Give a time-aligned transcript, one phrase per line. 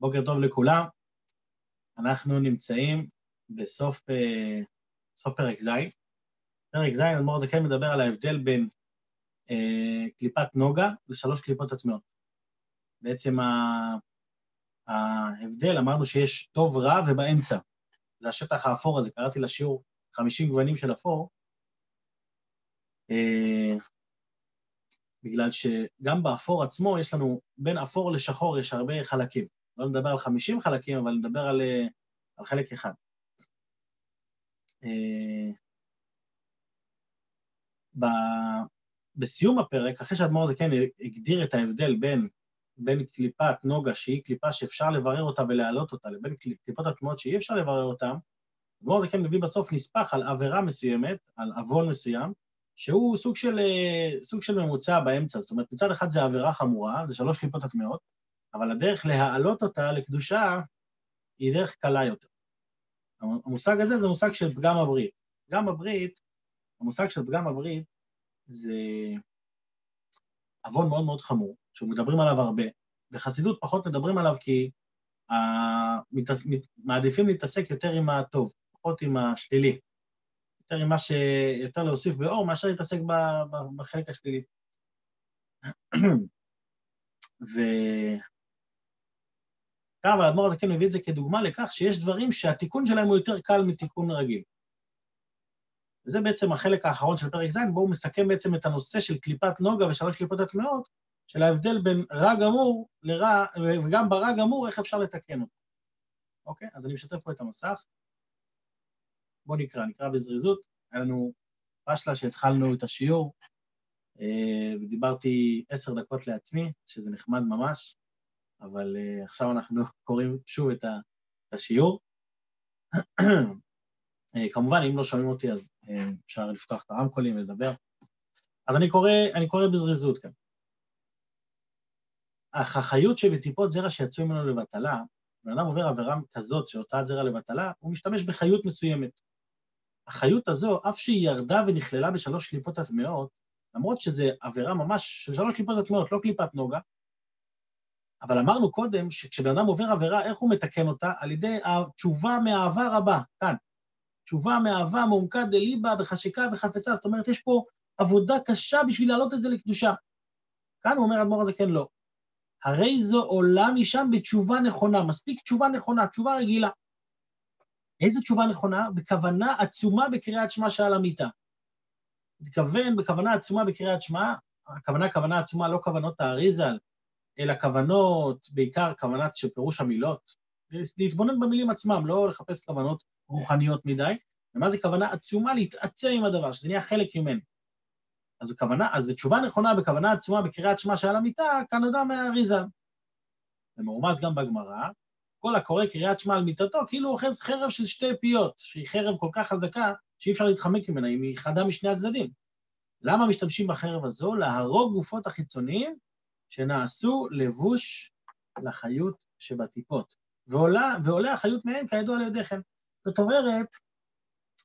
[0.00, 0.84] בוקר טוב לכולם.
[1.98, 3.08] אנחנו נמצאים
[3.50, 4.60] בסוף אה,
[5.16, 5.68] סוף פרק ז'.
[6.70, 8.68] פרק ז', אדמו"ר הזקן מדבר על ההבדל בין
[9.50, 12.02] אה, קליפת נוגה לשלוש קליפות עצמיות.
[13.02, 13.36] בעצם
[14.86, 17.58] ההבדל, אמרנו שיש טוב, רע ובאמצע.
[18.20, 19.84] זה השטח האפור הזה, קראתי לשיעור
[20.16, 21.30] 50 גוונים של אפור,
[23.10, 23.76] אה,
[25.22, 29.59] בגלל שגם באפור עצמו יש לנו, בין אפור לשחור יש הרבה חלקים.
[29.80, 31.86] לא נדבר על 50 חלקים, אבל נדבר על, אה,
[32.36, 32.92] על חלק אחד.
[34.84, 35.50] אה,
[37.98, 38.06] ב,
[39.16, 42.28] בסיום הפרק, אחרי שאדמו"ר זה כן הגדיר את ההבדל בין,
[42.76, 47.54] בין קליפת נוגה, שהיא קליפה שאפשר לברר אותה ולהעלות אותה, לבין קליפות התמונות שאי אפשר
[47.54, 48.12] לברר אותן,
[48.82, 52.32] אדמו"ר זה כן מביא בסוף נספח על עבירה מסוימת, על עוון מסוים,
[52.76, 55.40] שהוא סוג של, אה, סוג של ממוצע באמצע.
[55.40, 58.00] זאת אומרת, מצד אחד זה עבירה חמורה, זה שלוש קליפות הטמעות,
[58.54, 60.60] אבל הדרך להעלות אותה לקדושה
[61.38, 62.28] היא דרך קלה יותר.
[63.20, 65.10] המושג הזה זה מושג של פגם הברית.
[65.46, 66.20] פגם הברית,
[66.80, 67.84] המושג של פגם הברית
[68.46, 68.74] זה
[70.66, 72.62] עוון מאוד מאוד חמור, שמדברים עליו הרבה.
[73.10, 74.70] בחסידות פחות מדברים עליו כי
[75.30, 76.46] המתעס...
[76.76, 79.80] מעדיפים להתעסק יותר עם הטוב, פחות עם השלילי.
[80.60, 81.10] יותר עם מה ש...
[81.62, 82.98] יותר להוסיף באור מאשר להתעסק
[83.76, 84.42] בחלק השלילי.
[87.42, 87.60] ו...
[90.04, 93.40] אבל האדמו"ר הזה כן מביא את זה כדוגמה לכך שיש דברים שהתיקון שלהם הוא יותר
[93.40, 94.42] קל מתיקון רגיל.
[96.06, 99.60] וזה בעצם החלק האחרון של פרק ז', בו הוא מסכם בעצם את הנושא של קליפת
[99.60, 100.88] נוגה ושלוש קליפות הטמעות,
[101.26, 103.44] של ההבדל בין רע גמור לרע,
[103.84, 105.52] וגם ברע גמור, איך אפשר לתקן אותו.
[106.46, 106.68] אוקיי?
[106.74, 107.84] אז אני משתף פה את המסך.
[109.46, 110.60] בואו נקרא, נקרא בזריזות.
[110.92, 111.32] היה לנו
[111.84, 113.32] פשלה שהתחלנו את השיעור,
[114.20, 117.96] אה, ודיברתי עשר דקות לעצמי, שזה נחמד ממש.
[118.60, 120.84] אבל uh, עכשיו אנחנו קוראים שוב את,
[121.52, 122.00] השיעור.
[122.96, 123.24] uh,
[124.52, 125.90] כמובן, אם לא שומעים אותי, אז uh,
[126.26, 127.72] אפשר לפתוח את הרמקולים ולדבר.
[128.66, 130.30] אז אני קורא, אני קורא בזריזות כאן.
[132.52, 135.02] אך החיות שבטיפות זרע שיצאו ממנו לבטלה,
[135.44, 139.20] בן אדם עובר עבירה כזאת שהוצאת זרע לבטלה, הוא משתמש בחיות מסוימת.
[140.06, 143.30] החיות הזו, אף שהיא ירדה ונכללה בשלוש קליפות הטמעות,
[143.74, 146.78] למרות שזו עבירה ממש של שלוש קליפות הטמעות, לא קליפת נוגה,
[148.22, 151.12] אבל אמרנו קודם שכשבן אדם עובר עבירה, איך הוא מתקן אותה?
[151.18, 153.54] על ידי התשובה מהעבר הבא, כאן.
[154.24, 157.64] תשובה מאהבה מעומקה דליבה בחשיקה וחפצה, זאת אומרת, יש פה
[157.98, 159.94] עבודה קשה בשביל להעלות את זה לקדושה.
[160.82, 161.88] כאן הוא אומר אדמו"ר הזה, כן, לא.
[162.64, 166.68] הרי זו עולה משם בתשובה נכונה, מספיק תשובה נכונה, תשובה רגילה.
[168.00, 168.90] איזה תשובה נכונה?
[168.94, 171.28] בכוונה עצומה בקריאת שמע שעל המיטה.
[172.40, 174.34] מתכוון בכוונה עצומה בקריאת שמע,
[174.66, 176.78] הכוונה כוונה עצומה, לא כוונות האריזל,
[177.38, 180.34] אלא כוונות, בעיקר כוונת של פירוש המילות,
[180.98, 184.14] להתבונן במילים עצמם, לא לחפש כוונות רוחניות מדי,
[184.54, 187.40] ומה זה כוונה עצומה להתעצם עם הדבר, שזה נהיה חלק ממנו.
[188.40, 192.58] אז בכוונה, אז בתשובה נכונה, בכוונה עצומה בקריאת שמע שעל המיטה, כנודע מהאריזה.
[193.78, 194.88] ומרומז גם בגמרא,
[195.38, 199.28] כל הקורא קריאת שמע על מיטתו, כאילו אוחז חרב של שתי פיות, שהיא חרב כל
[199.32, 202.30] כך חזקה, שאי אפשר להתחמק ממנה, היא חדה משני הצדדים.
[203.02, 204.34] למה משתמשים בחרב הזו?
[204.34, 205.96] להרוג גופות החיצוניים
[206.50, 208.12] שנעשו לבוש
[208.62, 210.14] לחיות שבטיפות,
[210.46, 212.60] ועולה, ועולה החיות מהם כידוע על ידיכם.
[213.04, 213.66] זאת אומרת,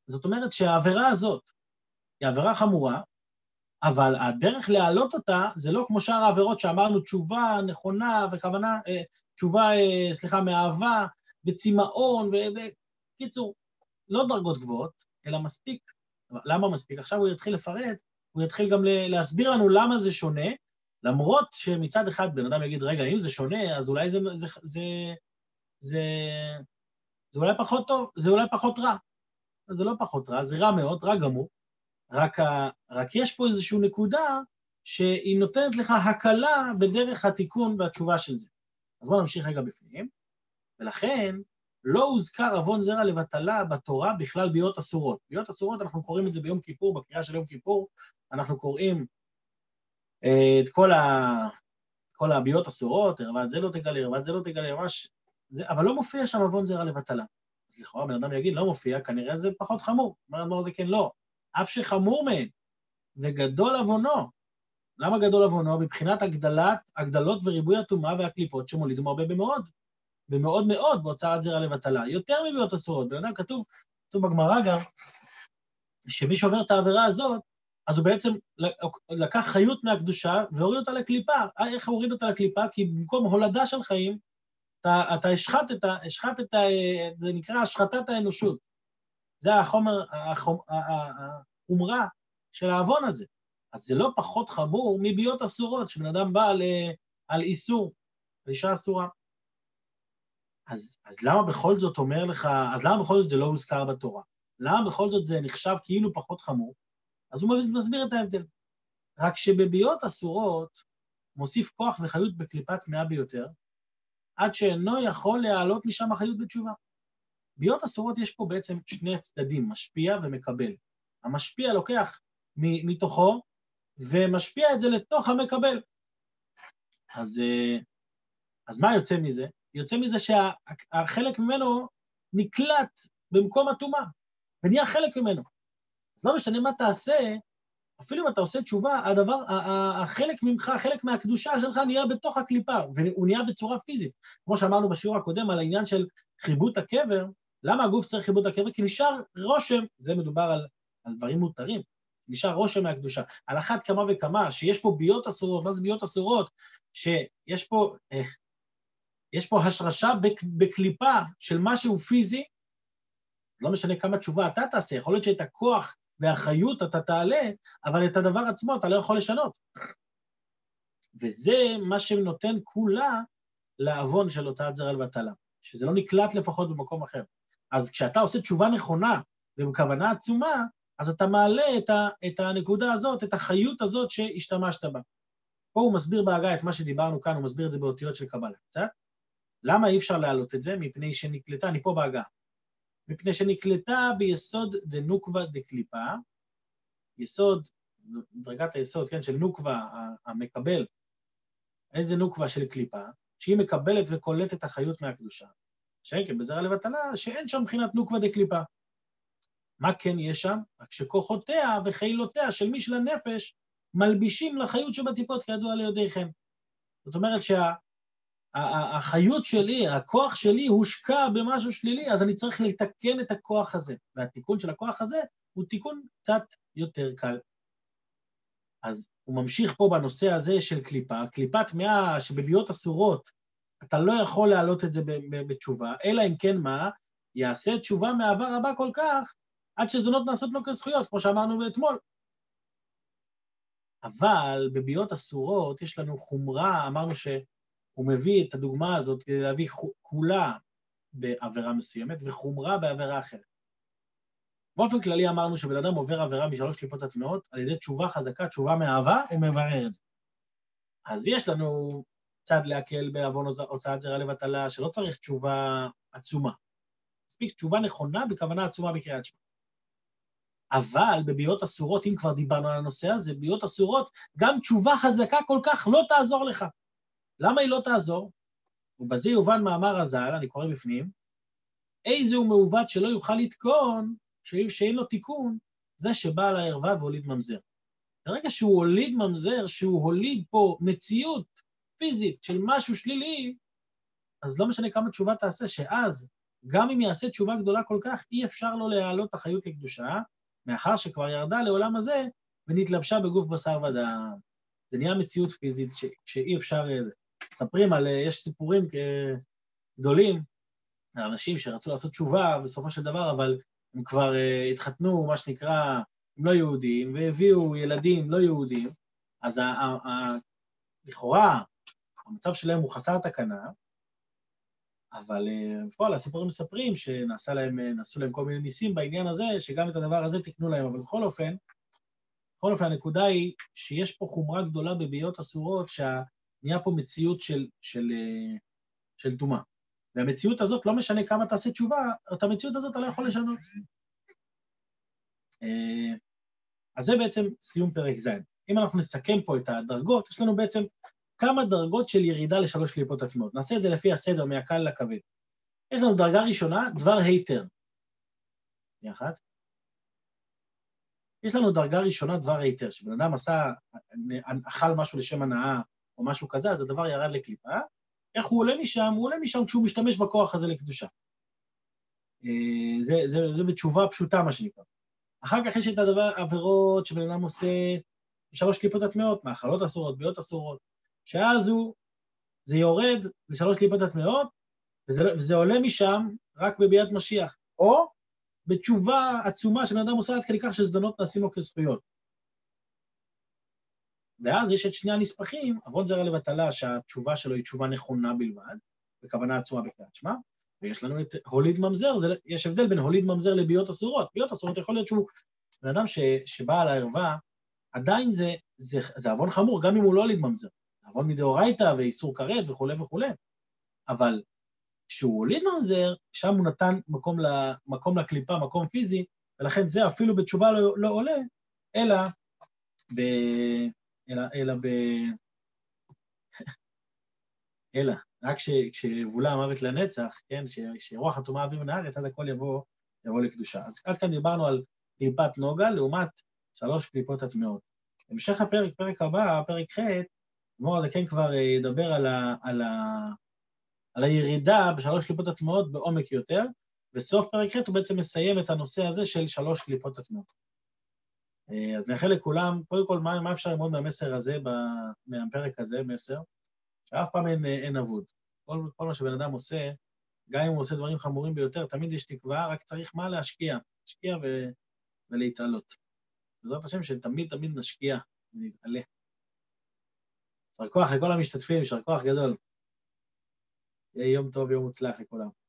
[0.07, 1.41] זאת אומרת שהעבירה הזאת
[2.19, 3.01] היא עבירה חמורה,
[3.84, 9.01] אבל הדרך להעלות אותה זה לא כמו שאר העבירות שאמרנו תשובה נכונה וכוונה, אה,
[9.35, 11.06] תשובה, אה, סליחה, מאהבה
[11.45, 13.56] וצמאון, ובקיצור,
[14.09, 14.91] לא דרגות גבוהות,
[15.28, 15.91] אלא מספיק.
[16.45, 17.00] למה מספיק?
[17.00, 17.97] עכשיו הוא יתחיל לפרט,
[18.31, 20.47] הוא יתחיל גם להסביר לנו למה זה שונה,
[21.06, 24.82] למרות שמצד אחד בן אדם יגיד, רגע, אם זה שונה, אז אולי זה, זה, זה,
[25.80, 26.02] זה,
[27.32, 28.96] זה אולי פחות טוב, זה אולי פחות רע.
[29.70, 31.50] זה לא פחות רע, זה רע מאוד, רע גמור,
[32.12, 34.40] רק, ה, רק יש פה איזושהי נקודה
[34.84, 38.48] שהיא נותנת לך הקלה בדרך התיקון והתשובה של זה.
[39.02, 40.10] אז בואו נמשיך רגע בפנים.
[40.80, 41.36] ולכן,
[41.84, 45.19] לא הוזכר עוון זרע לבטלה בתורה בכלל ביות אסורות.
[45.30, 47.88] ביות אסורות, אנחנו קוראים את זה ביום כיפור, בקריאה של יום כיפור,
[48.31, 49.06] אנחנו קוראים
[50.25, 51.48] את כל, ה...
[52.16, 55.10] כל הביעות אסורות, ערוות זה לא תגלה, ערוות זה לא תגלה, ממש...
[55.50, 55.63] זה...
[55.69, 57.24] אבל לא מופיע שם עוון זרע לבטלה.
[57.74, 60.16] אז לכאורה בן אדם יגיד, לא מופיע, כנראה זה פחות חמור.
[60.30, 61.12] אומר אדמו"ר זה כן, לא.
[61.51, 62.48] אף שחמור מהן,
[63.18, 64.30] וגדול עוונו.
[64.98, 65.80] למה גדול עוונו?
[65.80, 69.66] מבחינת הגדלת, הגדלות וריבוי הטומאה והקליפות שמולידו הרבה במאוד.
[70.30, 72.07] במאוד מאוד בהוצאת זרע לבטלה.
[72.07, 73.10] יותר מביעות אסורות.
[73.10, 73.66] בן אדם כתוב,
[74.10, 74.77] כתוב בגמרא גם,
[76.07, 77.42] שמי שעובר את העבירה הזאת,
[77.88, 78.34] אז הוא בעצם
[79.10, 81.34] לקח חיות מהקדושה והוריד אותה לקליפה.
[81.74, 82.62] איך הוא הוריד אותה לקליפה?
[82.72, 84.18] כי במקום הולדה של חיים,
[84.80, 86.46] אתה, אתה השחטת, השחטת,
[87.18, 88.58] זה נקרא השחטת האנושות.
[89.40, 92.08] זה החומר, החומ, החומרה
[92.52, 93.26] של העוון הזה.
[93.74, 96.62] אז זה לא פחות חמור מביות אסורות, שבן אדם בא על,
[97.28, 97.94] על איסור,
[98.46, 99.08] על אישה אסורה.
[100.68, 104.22] אז, אז למה בכל זאת אומר לך, אז למה בכל זאת זה לא הוזכר בתורה?
[104.60, 106.74] למה בכל זאת זה נחשב כאילו פחות חמור?
[107.36, 108.46] אז הוא מסביר את ההבדל.
[109.20, 110.84] רק שבביות אסורות
[111.36, 113.48] מוסיף כוח וחיות בקליפת מאה ביותר,
[114.36, 116.72] עד שאינו יכול להעלות משם החיות בתשובה.
[117.58, 120.76] ביות אסורות יש פה בעצם שני צדדים, משפיע ומקבל.
[121.24, 122.20] המשפיע לוקח
[122.58, 123.42] מתוכו
[124.12, 125.82] ומשפיע את זה לתוך המקבל.
[127.16, 127.78] אז, אה,
[128.68, 129.46] אז מה יוצא מזה?
[129.74, 131.88] יוצא מזה שהחלק ממנו
[132.34, 133.02] נקלט
[133.32, 134.04] במקום הטומאה,
[134.64, 135.55] ונהיה חלק ממנו.
[136.17, 137.35] אז לא משנה מה תעשה,
[138.01, 139.44] אפילו אם אתה עושה תשובה, הדבר,
[140.01, 144.12] החלק ממך, חלק מהקדושה שלך נהיה בתוך הקליפה, והוא נהיה בצורה פיזית.
[144.45, 146.07] כמו שאמרנו בשיעור הקודם על העניין של
[146.41, 147.25] חיבוט הקבר,
[147.63, 148.71] למה הגוף צריך חיבוט הקבר?
[148.71, 150.67] כי נשאר רושם, זה מדובר על,
[151.03, 151.81] על דברים מותרים,
[152.27, 153.21] נשאר רושם מהקדושה.
[153.47, 156.50] על אחת כמה וכמה, שיש פה ביות אסורות, מה זה ביות אסורות?
[156.94, 158.21] שיש פה, אה,
[159.33, 160.12] יש פה השרשה
[160.57, 162.44] בקליפה של משהו פיזי,
[163.62, 167.50] לא משנה כמה תשובה אתה תעשה, יכול להיות שאת הכוח והחיות אתה תעלה,
[167.85, 169.57] אבל את הדבר עצמו אתה לא יכול לשנות.
[171.21, 173.21] וזה מה שנותן כולה
[173.79, 175.31] לעוון של הוצאת זרע לבטלה,
[175.62, 177.23] שזה לא נקלט לפחות במקום אחר.
[177.71, 179.21] אז כשאתה עושה תשובה נכונה
[179.57, 180.63] ובכוונה עצומה,
[181.00, 185.00] אז אתה מעלה את, ה, את הנקודה הזאת, את החיות הזאת שהשתמשת בה.
[185.73, 188.57] פה הוא מסביר בהגה את מה שדיברנו כאן, הוא מסביר את זה באותיות של קבלה
[188.69, 188.88] קצת.
[189.63, 190.77] למה אי אפשר להעלות את זה?
[190.77, 192.21] מפני שנקלטה, אני פה בהגה.
[193.07, 196.06] מפני שנקלטה ביסוד דנוקבה דקליפה,
[197.18, 197.68] יסוד,
[198.34, 199.80] דרגת היסוד, כן, של נוקבה
[200.25, 200.86] המקבל,
[201.94, 203.02] איזה נוקבה של קליפה,
[203.40, 205.48] שהיא מקבלת וקולטת החיות מהקדושה.
[206.04, 208.60] שקל בזרע לבטלה, שאין שם מבחינת נוקבה דקליפה.
[209.80, 210.58] מה כן יש שם?
[210.81, 213.56] רק שכוחותיה וחילותיה של מי של הנפש
[213.94, 216.28] מלבישים לחיות שבטיפות כידוע ליודעיכם.
[217.06, 217.72] זאת אומרת שה...
[218.56, 223.96] החיות שלי, הכוח שלי הושקע במשהו שלילי, אז אני צריך לתקן את הכוח הזה.
[224.16, 225.22] והתיקון של הכוח הזה
[225.54, 226.44] הוא תיקון קצת
[226.75, 227.40] יותר קל.
[228.84, 233.30] אז הוא ממשיך פה בנושא הזה של קליפה, קליפת מאה שבביאות אסורות,
[233.84, 235.01] אתה לא יכול להעלות את זה
[235.48, 236.90] בתשובה, אלא אם כן מה?
[237.36, 239.34] יעשה תשובה מעבר רבה כל כך,
[239.75, 242.00] עד שזונות נעשות לו כזכויות, כמו שאמרנו אתמול.
[244.04, 247.28] אבל בביאות אסורות יש לנו חומרה, אמרנו ש...
[247.95, 249.68] הוא מביא את הדוגמה הזאת כדי להביא
[250.01, 250.57] כולה
[251.13, 253.56] בעבירה מסוימת וחומרה בעבירה אחרת.
[254.77, 258.75] באופן כללי אמרנו שבן אדם עובר עבירה משלוש קליפות הטמעות, על ידי תשובה חזקה, תשובה
[258.75, 260.01] מאהבה, הוא מברר את זה.
[261.06, 262.03] אז יש לנו
[262.44, 266.51] צד להקל בעוון הוצאת זרע לבטלה, שלא צריך תשובה עצומה.
[267.30, 269.39] מספיק תשובה נכונה בכוונה עצומה בקריאת שמע.
[270.71, 275.59] אבל בביאות אסורות, אם כבר דיברנו על הנושא הזה, ביאות אסורות, גם תשובה חזקה כל
[275.63, 276.65] כך לא תעזור לך.
[277.40, 278.32] למה היא לא תעזור?
[279.00, 281.10] ובזה יובן מאמר הז"ל, אני קורא בפנים,
[282.06, 284.16] איזה הוא מעוות שלא יוכל לתקון,
[284.70, 285.58] שאין לו תיקון,
[285.98, 287.58] זה שבא על הערווה והוליד ממזר.
[288.26, 291.48] ברגע שהוא הוליד ממזר, שהוא הוליד פה מציאות
[291.98, 293.56] פיזית של משהו שלילי,
[294.44, 296.27] אז לא משנה כמה תשובה תעשה, שאז,
[296.68, 300.20] גם אם יעשה תשובה גדולה כל כך, אי אפשר לו להעלות החיות לקדושה,
[300.65, 302.24] מאחר שכבר ירדה לעולם הזה
[302.68, 304.38] ונתלבשה בגוף בשר ודם.
[304.92, 306.06] זה נהיה מציאות פיזית ש...
[306.25, 306.86] שאי אפשר...
[307.51, 308.88] מספרים על, יש סיפורים
[310.00, 310.42] גדולים
[311.15, 313.60] על אנשים שרצו לעשות תשובה בסופו של דבר, אבל
[313.94, 316.00] הם כבר uh, התחתנו, מה שנקרא,
[316.38, 318.89] עם לא יהודים, והביאו ילדים לא יהודים,
[319.42, 319.62] אז
[321.06, 321.62] לכאורה
[322.27, 323.70] המצב שלהם הוא חסר תקנה,
[325.13, 327.80] אבל uh, בפועל הסיפורים מספרים שנעשו להם,
[328.20, 331.56] להם כל מיני ניסים בעניין הזה, שגם את הדבר הזה תיקנו להם, אבל בכל אופן,
[332.58, 336.22] בכל אופן, הנקודה היא שיש פה חומרה גדולה בביות אסורות, שה...
[336.65, 338.57] נהיה פה מציאות של, של, אה,
[339.17, 339.60] של טומאה.
[340.15, 341.98] והמציאות הזאת, לא משנה כמה תעשה תשובה,
[342.34, 343.60] את המציאות הזאת אתה לא יכול לשנות.
[345.63, 346.15] אה,
[346.95, 348.29] אז זה בעצם סיום פרק ז'.
[348.69, 350.84] אם אנחנו נסכם פה את הדרגות, יש לנו בעצם
[351.38, 353.53] כמה דרגות של ירידה לשלוש קליפות עצמיות.
[353.53, 355.17] נעשה את זה לפי הסדר, מהקל לכבד.
[355.91, 357.63] יש לנו דרגה ראשונה, דבר היתר.
[359.01, 359.31] יחד.
[361.43, 363.72] יש לנו דרגה ראשונה, דבר היתר, שבן אדם עשה,
[364.67, 365.81] אכל משהו לשם הנאה,
[366.17, 367.69] או משהו כזה, אז הדבר ירד לקליפה.
[368.36, 369.13] איך הוא עולה משם?
[369.15, 371.07] הוא עולה משם כשהוא משתמש בכוח הזה לקדושה.
[372.45, 374.84] אה, זה, זה, זה בתשובה פשוטה, מה שנקרא.
[375.41, 377.67] אחר כך יש את הדבר, עבירות שבן אדם עושה
[378.53, 380.79] שלוש קליפות הטמעות, מאכלות אסורות, ביות אסורות,
[381.25, 381.93] שאז הוא,
[382.65, 384.48] זה יורד לשלוש קליפות הטמעות,
[385.10, 388.07] וזה, וזה עולה משם רק בביאת משיח, או
[388.67, 392.14] בתשובה עצומה שבן אדם עושה עד כדי כך שזדונות נעשים לו כזכויות.
[394.46, 398.75] ואז יש את שני הנספחים, עוון זרע לבטלה, שהתשובה שלו היא תשובה נכונה בלבד,
[399.24, 400.34] בכוונה עצומה בקריאת שמע,
[400.82, 404.30] ויש לנו את הוליד ממזר, זה, יש הבדל בין הוליד ממזר לביאות אסורות.
[404.36, 405.28] ביאות אסורות יכול להיות שהוא
[405.84, 407.38] בן אדם ש, שבא על הערווה,
[407.92, 410.68] עדיין זה, זה, זה עוון חמור, גם אם הוא לא הוליד ממזר.
[411.06, 413.28] עוון מדאורייתא ואיסור כרת וכולי וכולי.
[414.10, 414.42] אבל
[415.08, 417.46] כשהוא הוליד ממזר, שם הוא נתן מקום, ל,
[417.88, 419.25] מקום לקליפה, מקום פיזי,
[419.60, 421.36] ולכן זה אפילו בתשובה לא, לא עולה,
[421.96, 422.16] אלא
[423.16, 423.22] ב...
[424.29, 424.88] אלא, אלא ב...
[427.96, 428.13] אלא,
[428.44, 428.58] רק
[428.91, 430.63] כשיבולע המוות לנצח, כן,
[431.00, 432.82] שרוח הטומאה אביב מן הארץ, אז הכל יבוא,
[433.25, 433.86] יבוא לקדושה.
[433.86, 434.84] אז עד כאן דיברנו על
[435.17, 436.29] קליפת נוגה לעומת
[436.74, 437.82] שלוש קליפות הטמעות.
[438.29, 440.00] המשך הפרק, פרק הבא, פרק ח',
[440.79, 442.89] אדמו"ר הזה כן כבר אה, ידבר על, ה, על, ה,
[444.13, 446.63] על הירידה בשלוש קליפות הטמעות בעומק יותר,
[447.13, 450.64] וסוף פרק ח' הוא בעצם מסיים את הנושא הזה של שלוש קליפות הטמעות.
[451.72, 454.57] אה, אז נאחל לכולם, קודם כל, מה, מה אפשר ללמוד מהמסר הזה,
[455.27, 456.41] מהפרק הזה, מסר?
[457.05, 458.24] שאף פעם אין, אין אבוד.
[458.65, 459.91] כל, כל מה שבן אדם עושה,
[460.50, 463.77] גם אם הוא עושה דברים חמורים ביותר, תמיד יש תקווה, רק צריך מה להשקיע.
[464.01, 464.45] להשקיע ו,
[465.29, 465.93] ולהתעלות.
[466.63, 468.17] בעזרת השם שתמיד תמיד נשקיע
[468.53, 469.01] ונתעלה.
[470.79, 472.57] יישר כוח לכל המשתתפים, יישר כוח גדול.
[474.15, 475.64] יהיה יום טוב, יום מוצלח לכולם.